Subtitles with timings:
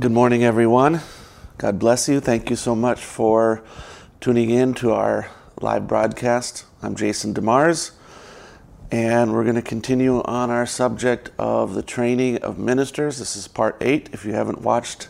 [0.00, 1.02] Good morning, everyone.
[1.58, 2.20] God bless you.
[2.20, 3.62] Thank you so much for
[4.18, 5.28] tuning in to our
[5.60, 6.64] live broadcast.
[6.82, 7.90] I'm Jason DeMars,
[8.90, 13.18] and we're going to continue on our subject of the training of ministers.
[13.18, 14.08] This is part eight.
[14.14, 15.08] If you haven't watched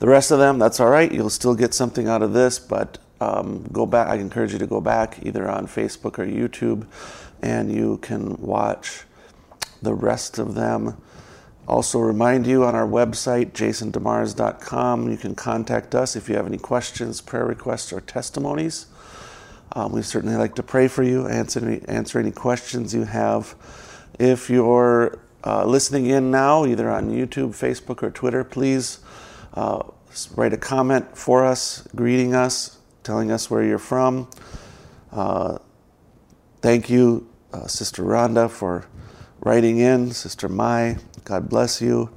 [0.00, 1.10] the rest of them, that's all right.
[1.10, 4.08] You'll still get something out of this, but um, go back.
[4.08, 6.86] I encourage you to go back either on Facebook or YouTube,
[7.40, 9.04] and you can watch
[9.80, 11.00] the rest of them.
[11.68, 16.58] Also, remind you on our website, jasondemars.com, you can contact us if you have any
[16.58, 18.86] questions, prayer requests, or testimonies.
[19.72, 23.56] Um, we certainly like to pray for you, answer any, answer any questions you have.
[24.18, 29.00] If you're uh, listening in now, either on YouTube, Facebook, or Twitter, please
[29.54, 29.82] uh,
[30.36, 34.30] write a comment for us, greeting us, telling us where you're from.
[35.10, 35.58] Uh,
[36.62, 38.86] thank you, uh, Sister Rhonda, for
[39.40, 42.08] writing in, Sister Mai, God bless you.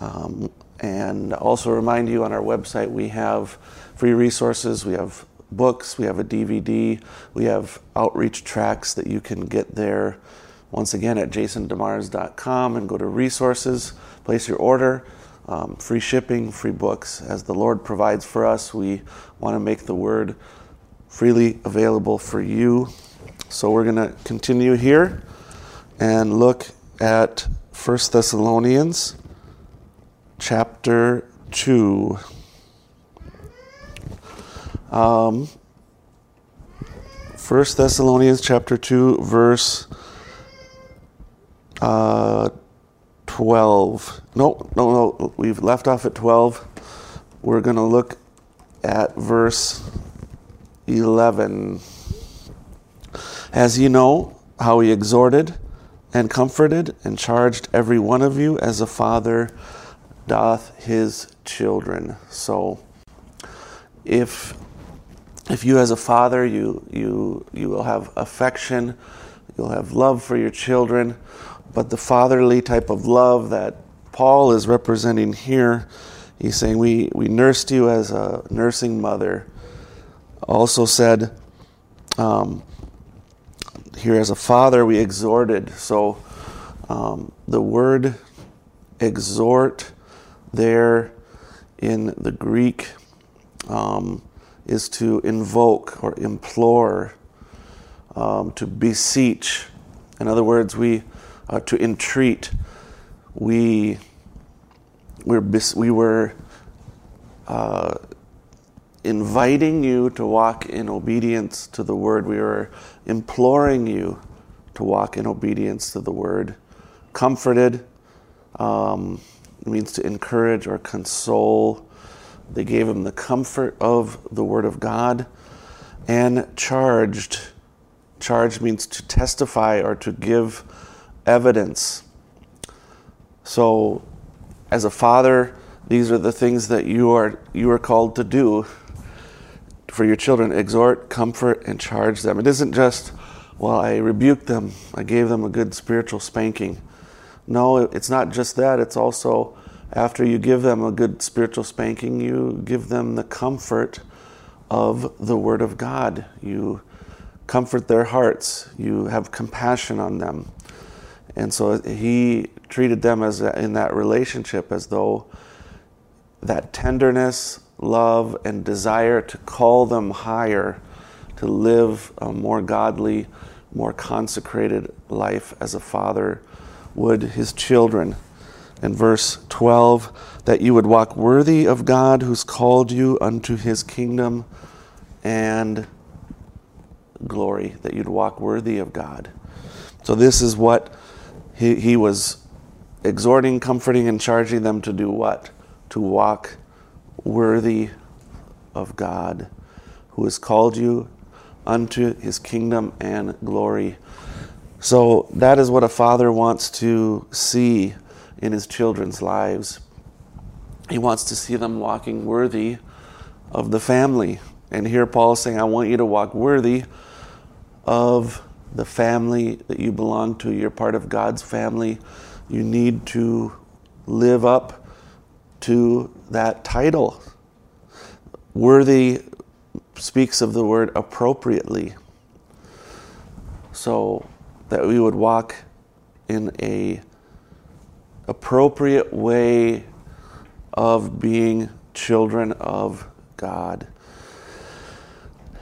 [0.00, 0.50] Um,
[0.80, 3.50] and also remind you on our website we have
[3.96, 7.02] free resources, we have books, we have a DVD,
[7.34, 10.18] we have outreach tracts that you can get there.
[10.70, 15.04] Once again at jasondemars.com and go to resources, place your order.
[15.48, 17.22] Um, free shipping, free books.
[17.22, 19.02] As the Lord provides for us, we
[19.38, 20.34] want to make the word
[21.08, 22.88] freely available for you.
[23.48, 25.22] So we're going to continue here
[26.00, 26.66] and look
[27.00, 27.46] at
[27.84, 29.16] 1 Thessalonians
[30.40, 32.18] chapter 2.
[34.90, 35.46] Um,
[37.46, 39.86] 1 Thessalonians chapter 2, verse
[41.80, 42.48] uh,
[43.26, 44.20] 12.
[44.34, 45.34] No, no, no.
[45.36, 46.66] We've left off at 12.
[47.42, 48.18] We're going to look
[48.82, 49.88] at verse
[50.88, 51.78] 11.
[53.52, 55.54] As you know, how he exhorted
[56.16, 59.50] and comforted and charged every one of you as a father
[60.26, 62.16] doth his children.
[62.30, 62.82] So
[64.02, 64.54] if
[65.50, 68.96] if you as a father you you you will have affection,
[69.58, 71.18] you'll have love for your children,
[71.74, 73.76] but the fatherly type of love that
[74.12, 75.86] Paul is representing here,
[76.38, 79.46] he's saying we, we nursed you as a nursing mother.
[80.48, 81.38] Also said
[82.16, 82.62] um,
[83.96, 85.70] here as a father, we exhorted.
[85.70, 86.22] So
[86.88, 88.14] um, the word
[89.00, 89.90] exhort
[90.52, 91.12] there
[91.78, 92.90] in the Greek
[93.68, 94.22] um,
[94.66, 97.14] is to invoke or implore,
[98.14, 99.66] um, to beseech.
[100.20, 101.02] In other words, we
[101.48, 102.50] uh, to entreat.
[103.34, 103.98] We
[105.24, 106.34] we're, we were
[107.48, 107.98] uh,
[109.06, 112.26] inviting you to walk in obedience to the word.
[112.26, 112.70] We were
[113.06, 114.20] imploring you
[114.74, 116.56] to walk in obedience to the word.
[117.12, 117.86] Comforted
[118.58, 119.20] um,
[119.64, 121.88] means to encourage or console.
[122.52, 125.26] They gave him the comfort of the word of God.
[126.08, 127.40] And charged.
[128.18, 130.64] Charged means to testify or to give
[131.24, 132.02] evidence.
[133.44, 134.02] So,
[134.70, 135.54] as a father,
[135.86, 138.66] these are the things that you are you are called to do
[139.96, 142.38] for your children exhort, comfort, and charge them.
[142.38, 143.12] It isn't just,
[143.58, 146.82] well, I rebuked them, I gave them a good spiritual spanking.
[147.46, 148.78] No, it's not just that.
[148.78, 149.56] It's also
[149.94, 154.00] after you give them a good spiritual spanking, you give them the comfort
[154.70, 156.26] of the Word of God.
[156.42, 156.82] You
[157.46, 160.52] comfort their hearts, you have compassion on them.
[161.34, 165.26] And so he treated them as in that relationship as though
[166.42, 170.80] that tenderness, love, and desire to call them higher,
[171.36, 173.26] to live a more godly,
[173.72, 176.40] more consecrated life as a father
[176.94, 178.16] would his children.
[178.82, 183.82] In verse 12, that you would walk worthy of God who's called you unto his
[183.82, 184.44] kingdom
[185.24, 185.86] and
[187.26, 189.30] glory, that you'd walk worthy of God.
[190.04, 190.92] So, this is what
[191.54, 192.38] he, he was
[193.02, 195.50] exhorting, comforting, and charging them to do what?
[195.90, 196.56] To walk
[197.26, 197.90] worthy
[198.74, 199.48] of God,
[200.10, 201.08] who has called you
[201.66, 203.96] unto his kingdom and glory.
[204.78, 207.94] So that is what a father wants to see
[208.38, 209.80] in his children's lives.
[210.88, 212.78] He wants to see them walking worthy
[213.50, 214.38] of the family.
[214.70, 216.84] And here Paul is saying, I want you to walk worthy
[217.84, 220.52] of the family that you belong to.
[220.52, 221.98] You're part of God's family.
[222.48, 223.56] You need to
[224.06, 224.85] live up
[225.66, 227.20] to that title.
[228.54, 229.22] Worthy
[229.96, 231.96] speaks of the word appropriately.
[233.72, 234.28] So
[234.68, 235.56] that we would walk
[236.28, 237.00] in a
[238.28, 239.82] appropriate way
[240.72, 243.88] of being children of God.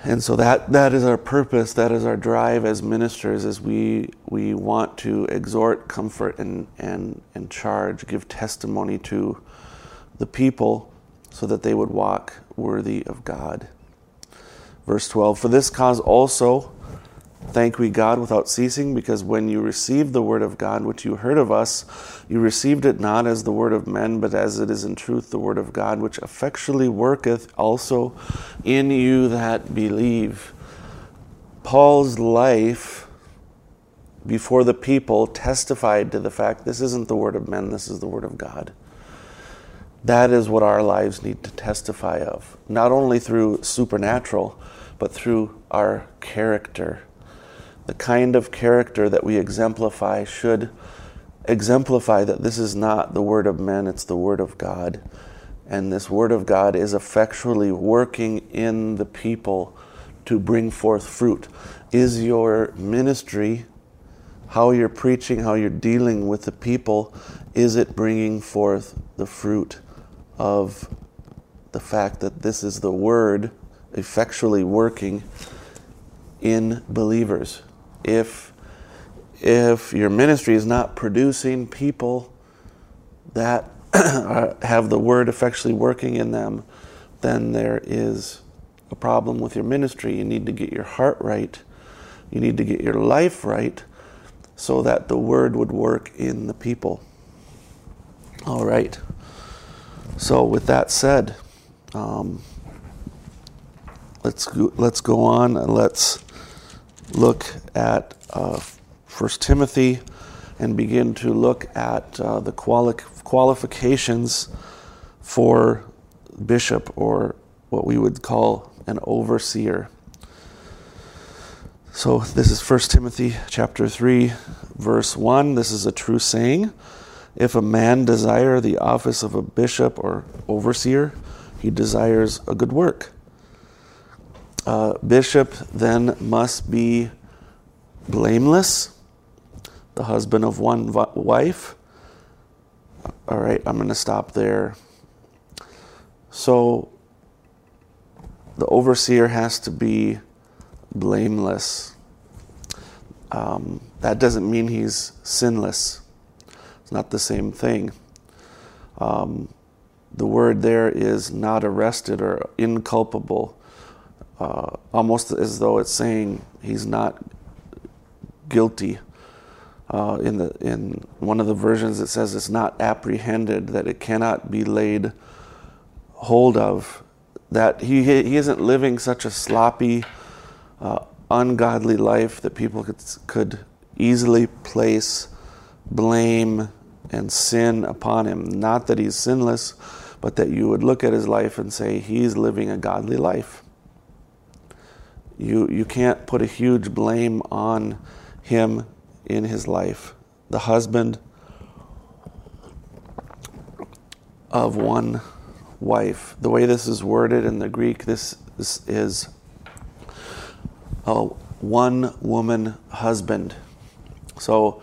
[0.02, 4.10] And so that, that is our purpose, that is our drive as ministers, is we,
[4.28, 9.40] we want to exhort, comfort, and, and, and charge, give testimony to
[10.18, 10.92] the people
[11.30, 13.68] so that they would walk worthy of God.
[14.86, 16.72] Verse 12 For this cause also
[17.48, 21.16] thank we God without ceasing, because when you received the word of God, which you
[21.16, 21.84] heard of us,
[22.28, 25.30] you received it not as the word of men, but as it is in truth
[25.30, 28.16] the word of God, which effectually worketh also
[28.64, 30.52] in you that believe.
[31.62, 33.06] Paul's life
[34.26, 38.00] before the people testified to the fact this isn't the word of men, this is
[38.00, 38.72] the word of God.
[40.04, 44.60] That is what our lives need to testify of, not only through supernatural,
[44.98, 47.04] but through our character.
[47.86, 50.68] The kind of character that we exemplify should
[51.46, 55.00] exemplify that this is not the word of men, it's the word of God.
[55.66, 59.74] And this word of God is effectually working in the people
[60.26, 61.48] to bring forth fruit.
[61.92, 63.64] Is your ministry,
[64.48, 67.14] how you're preaching, how you're dealing with the people,
[67.54, 69.80] is it bringing forth the fruit
[70.38, 70.88] of
[71.72, 73.50] the fact that this is the word
[73.92, 75.22] effectually working
[76.40, 77.62] in believers?
[78.04, 78.52] If
[79.40, 82.32] if your ministry is not producing people
[83.34, 83.70] that
[84.62, 86.64] have the word effectually working in them,
[87.20, 88.40] then there is
[88.90, 90.16] a problem with your ministry.
[90.16, 91.60] You need to get your heart right.
[92.30, 93.82] You need to get your life right
[94.56, 97.02] so that the word would work in the people.
[98.46, 98.98] All right.
[100.16, 101.34] So, with that said,
[101.92, 102.42] um,
[104.22, 106.18] let's go, let's go on and let's
[107.12, 108.60] look at uh,
[109.18, 110.00] 1 Timothy
[110.58, 112.94] and begin to look at uh, the quali-
[113.24, 114.48] qualifications
[115.20, 115.84] for
[116.46, 117.34] bishop or
[117.70, 119.88] what we would call an overseer.
[121.92, 124.32] So this is 1 Timothy chapter 3
[124.76, 125.54] verse 1.
[125.54, 126.72] This is a true saying.
[127.36, 131.12] If a man desire the office of a bishop or overseer,
[131.60, 133.12] he desires a good work.
[134.66, 137.10] Uh, bishop then must be
[138.08, 138.96] blameless,
[139.94, 141.74] the husband of one wife.
[143.28, 144.74] All right, I'm going to stop there.
[146.30, 146.90] So,
[148.56, 150.20] the overseer has to be
[150.94, 151.94] blameless.
[153.32, 156.00] Um, that doesn't mean he's sinless.
[156.84, 157.92] It's not the same thing.
[158.98, 159.48] Um,
[160.12, 163.58] the word there is not arrested or inculpable,
[164.38, 167.18] uh, almost as though it's saying he's not
[168.50, 168.98] guilty.
[169.90, 173.98] Uh, in the in one of the versions, it says it's not apprehended, that it
[173.98, 175.12] cannot be laid
[176.12, 177.02] hold of,
[177.50, 180.04] that he he isn't living such a sloppy,
[180.82, 180.98] uh,
[181.30, 183.58] ungodly life that people could could
[183.96, 185.28] easily place
[185.90, 186.68] blame
[187.10, 188.44] and sin upon him.
[188.44, 189.74] Not that he's sinless,
[190.20, 193.62] but that you would look at his life and say he's living a godly life.
[195.36, 197.98] You you can't put a huge blame on
[198.42, 198.86] him
[199.26, 200.14] in his life.
[200.50, 201.18] The husband
[204.54, 205.20] of one
[205.80, 206.36] wife.
[206.40, 209.28] The way this is worded in the Greek, this, this is
[211.04, 213.54] a one woman husband.
[214.38, 214.80] So,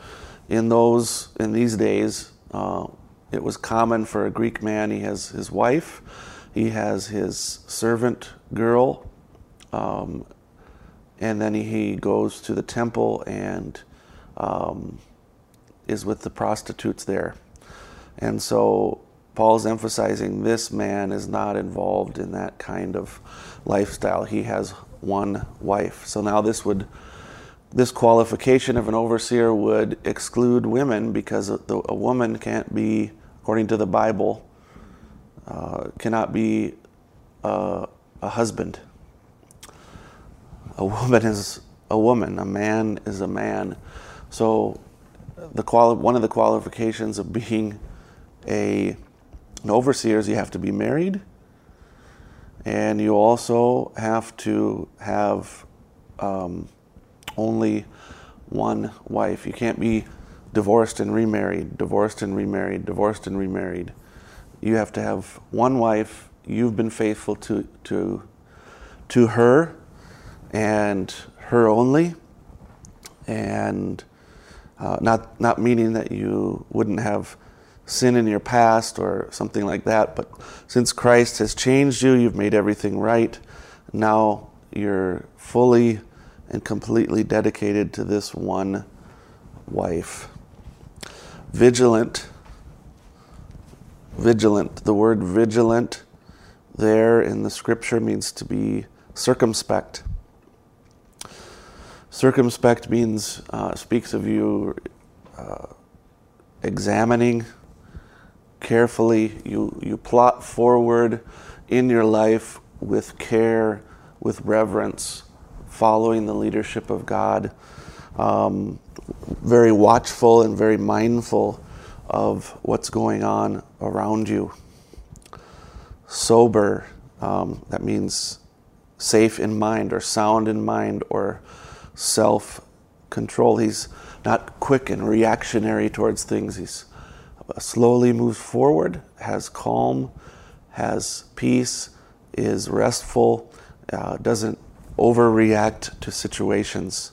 [0.51, 2.85] in those in these days, uh,
[3.31, 4.91] it was common for a Greek man.
[4.91, 6.01] He has his wife,
[6.53, 9.09] he has his servant girl,
[9.71, 10.25] um,
[11.21, 13.79] and then he goes to the temple and
[14.35, 14.99] um,
[15.87, 17.35] is with the prostitutes there.
[18.17, 18.99] And so
[19.35, 23.21] Paul's emphasizing this man is not involved in that kind of
[23.63, 24.25] lifestyle.
[24.25, 26.05] He has one wife.
[26.05, 26.87] So now this would
[27.73, 33.11] this qualification of an overseer would exclude women because a woman can't be,
[33.41, 34.47] according to the Bible,
[35.47, 36.75] uh, cannot be
[37.43, 37.85] uh,
[38.21, 38.79] a husband
[40.77, 43.75] a woman is a woman, a man is a man.
[44.29, 44.79] So,
[45.53, 47.79] the quali- one of the qualifications of being
[48.47, 48.95] a
[49.63, 51.21] an overseer is you have to be married,
[52.65, 55.65] and you also have to have
[56.19, 56.67] um,
[57.37, 57.85] only
[58.49, 59.45] one wife.
[59.45, 60.05] You can't be
[60.53, 63.93] divorced and remarried, divorced and remarried, divorced and remarried.
[64.59, 66.29] You have to have one wife.
[66.45, 68.23] You've been faithful to to
[69.09, 69.75] to her
[70.51, 72.15] and her only,
[73.27, 74.03] and
[74.79, 77.37] uh, not not meaning that you wouldn't have
[77.85, 80.15] sin in your past or something like that.
[80.15, 80.29] But
[80.67, 83.37] since Christ has changed you, you've made everything right.
[83.93, 85.99] Now you're fully
[86.51, 88.85] and completely dedicated to this one
[89.67, 90.27] wife.
[91.53, 92.27] Vigilant.
[94.17, 94.83] Vigilant.
[94.83, 96.03] The word vigilant
[96.77, 100.03] there in the scripture means to be circumspect.
[102.09, 104.75] Circumspect means, uh, speaks of you
[105.37, 105.67] uh,
[106.61, 107.45] examining
[108.59, 109.39] carefully.
[109.45, 111.23] You, you plot forward
[111.69, 113.81] in your life with care,
[114.19, 115.23] with reverence,
[115.71, 117.51] following the leadership of God.
[118.17, 118.77] Um,
[119.41, 121.63] very watchful and very mindful
[122.09, 124.51] of what's going on around you.
[126.07, 126.85] Sober,
[127.21, 128.39] um, that means
[128.97, 131.41] safe in mind or sound in mind or
[131.95, 132.61] self
[133.09, 133.57] control.
[133.57, 133.87] He's
[134.25, 136.57] not quick and reactionary towards things.
[136.57, 136.85] He's
[137.59, 140.11] slowly moves forward, has calm,
[140.71, 141.91] has peace,
[142.33, 143.51] is restful,
[143.91, 144.59] uh, doesn't
[144.97, 147.11] overreact to situations,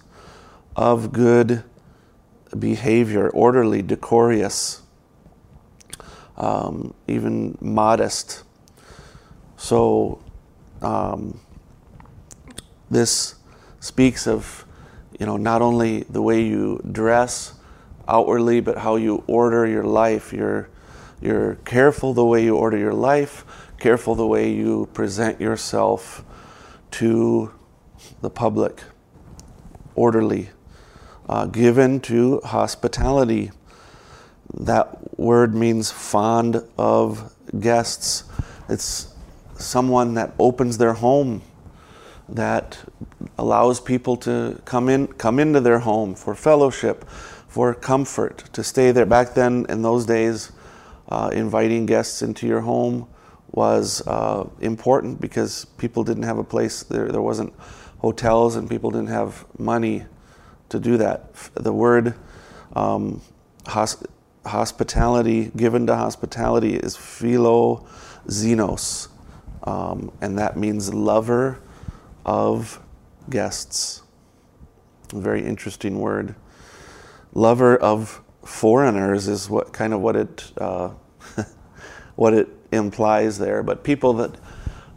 [0.76, 1.64] of good
[2.58, 4.82] behavior, orderly, decorous,
[6.36, 8.44] um, even modest.
[9.56, 10.22] So,
[10.80, 11.40] um,
[12.90, 13.34] this
[13.80, 14.64] speaks of
[15.18, 17.54] you know, not only the way you dress
[18.06, 20.32] outwardly, but how you order your life.
[20.32, 20.68] You're,
[21.20, 23.44] you're careful the way you order your life,
[23.78, 26.24] careful the way you present yourself
[26.92, 27.52] to
[28.20, 28.82] the public,
[29.94, 30.50] orderly,
[31.28, 33.50] uh, given to hospitality.
[34.54, 38.24] That word means fond of guests.
[38.68, 39.14] It's
[39.56, 41.42] someone that opens their home
[42.28, 42.78] that
[43.38, 47.08] allows people to come in come into their home for fellowship
[47.48, 50.52] for comfort to stay there back then in those days
[51.08, 53.08] uh, inviting guests into your home
[53.52, 57.52] was uh, important because people didn't have a place there there wasn't
[57.98, 60.04] hotels and people didn't have money
[60.68, 62.14] to do that the word
[62.74, 63.20] um,
[63.64, 64.06] hosp-
[64.44, 69.08] hospitality given to hospitality is philoxenos
[69.68, 71.60] um, and that means lover
[72.24, 72.80] of
[73.28, 74.02] guests.
[75.12, 76.34] A very interesting word.
[77.32, 80.90] Lover of foreigners is what kind of what it uh,
[82.16, 83.62] what it implies there.
[83.62, 84.36] But people that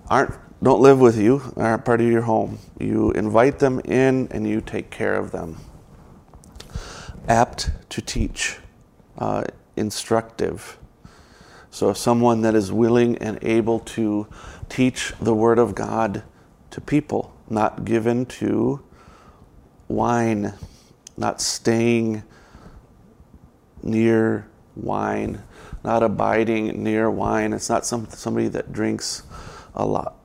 [0.10, 2.60] aren't don't live with you aren't part of your home.
[2.80, 5.58] You invite them in and you take care of them.
[7.28, 8.60] Apt to teach,
[9.18, 9.44] uh,
[9.76, 10.78] instructive.
[11.72, 14.28] So someone that is willing and able to
[14.70, 16.24] teach the Word of God
[16.70, 18.84] to people, not given to
[19.88, 20.54] wine,
[21.18, 22.24] not staying
[23.82, 25.42] near wine,
[25.84, 27.54] not abiding near wine.
[27.54, 29.24] It's not some, somebody that drinks
[29.74, 30.21] a lot.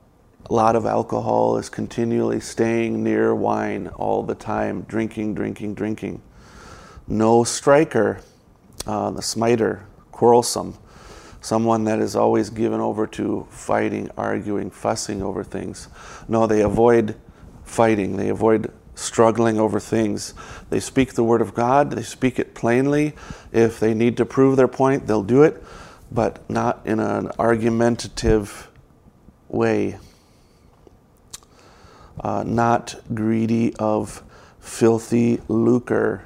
[0.49, 6.21] A lot of alcohol is continually staying near wine all the time, drinking, drinking, drinking.
[7.05, 8.21] No striker,
[8.85, 10.77] uh, the smiter, quarrelsome,
[11.41, 15.89] someone that is always given over to fighting, arguing, fussing over things.
[16.29, 17.17] No, they avoid
[17.65, 20.33] fighting, they avoid struggling over things.
[20.69, 23.15] They speak the word of God, they speak it plainly.
[23.51, 25.61] If they need to prove their point, they'll do it,
[26.09, 28.69] but not in an argumentative
[29.49, 29.97] way.
[32.19, 34.23] Uh, not greedy of
[34.59, 36.23] filthy lucre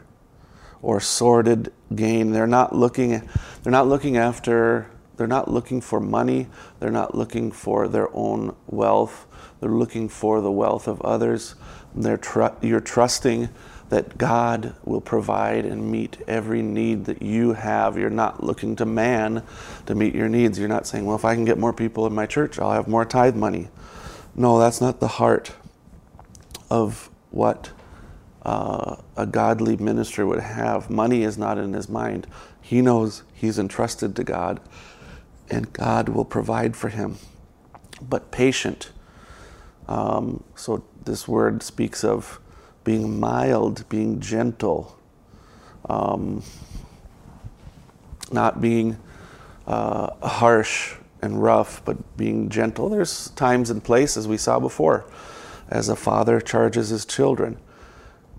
[0.82, 2.32] or sordid gain.
[2.32, 3.28] They're not looking.
[3.64, 4.90] They're not looking after
[5.22, 6.48] they're not looking for money,
[6.80, 9.28] they're not looking for their own wealth,
[9.60, 11.54] they're looking for the wealth of others.
[11.94, 13.50] They're tr- you're trusting
[13.90, 18.00] that God will provide and meet every need that you have.
[18.00, 19.44] You're not looking to man
[19.86, 20.58] to meet your needs.
[20.58, 22.88] You're not saying, well, if I can get more people in my church, I'll have
[22.88, 23.68] more tithe money.
[24.34, 25.52] No, that's not the heart
[26.72, 27.72] of what
[28.44, 30.90] uh, a godly minister would have.
[30.90, 32.26] Money is not in his mind.
[32.62, 34.62] He knows he's entrusted to God
[35.50, 37.18] and God will provide for him.
[38.02, 38.92] But patient.
[39.90, 42.40] Um, so this word speaks of
[42.86, 44.98] being mild, being gentle,
[45.90, 46.42] um,
[48.32, 48.98] not being
[49.68, 52.88] uh, harsh and rough, but being gentle.
[52.88, 55.06] There's times and places we saw before
[55.72, 57.58] as a father charges his children.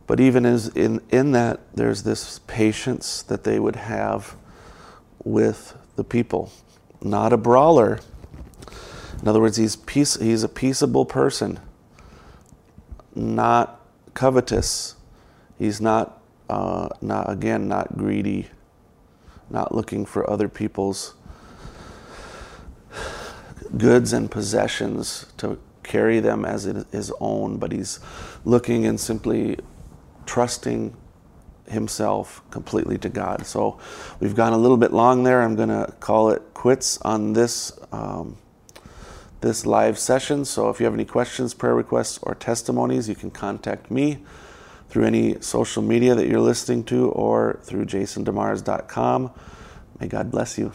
[0.07, 4.37] But even as in, in that, there's this patience that they would have
[5.25, 6.53] with the people
[7.05, 8.01] not a brawler.
[9.21, 11.61] In other words, he's, peace, he's a peaceable person,
[13.15, 13.81] not
[14.15, 14.97] covetous.
[15.59, 18.49] He's not, uh, not, again, not greedy,
[19.51, 21.15] not looking for other people's
[23.77, 28.01] goods and possessions to carry them as his own, but he's
[28.45, 29.59] looking and simply
[30.27, 30.97] trusting
[31.69, 33.47] himself completely to God.
[33.47, 33.79] So
[34.21, 35.43] we've gone a little bit long there.
[35.43, 37.79] I'm going to call it quits on this.
[37.93, 38.39] Um,
[39.43, 40.45] this live session.
[40.45, 44.19] So, if you have any questions, prayer requests, or testimonies, you can contact me
[44.89, 49.31] through any social media that you're listening to or through jasondemars.com.
[50.01, 50.73] May God bless you.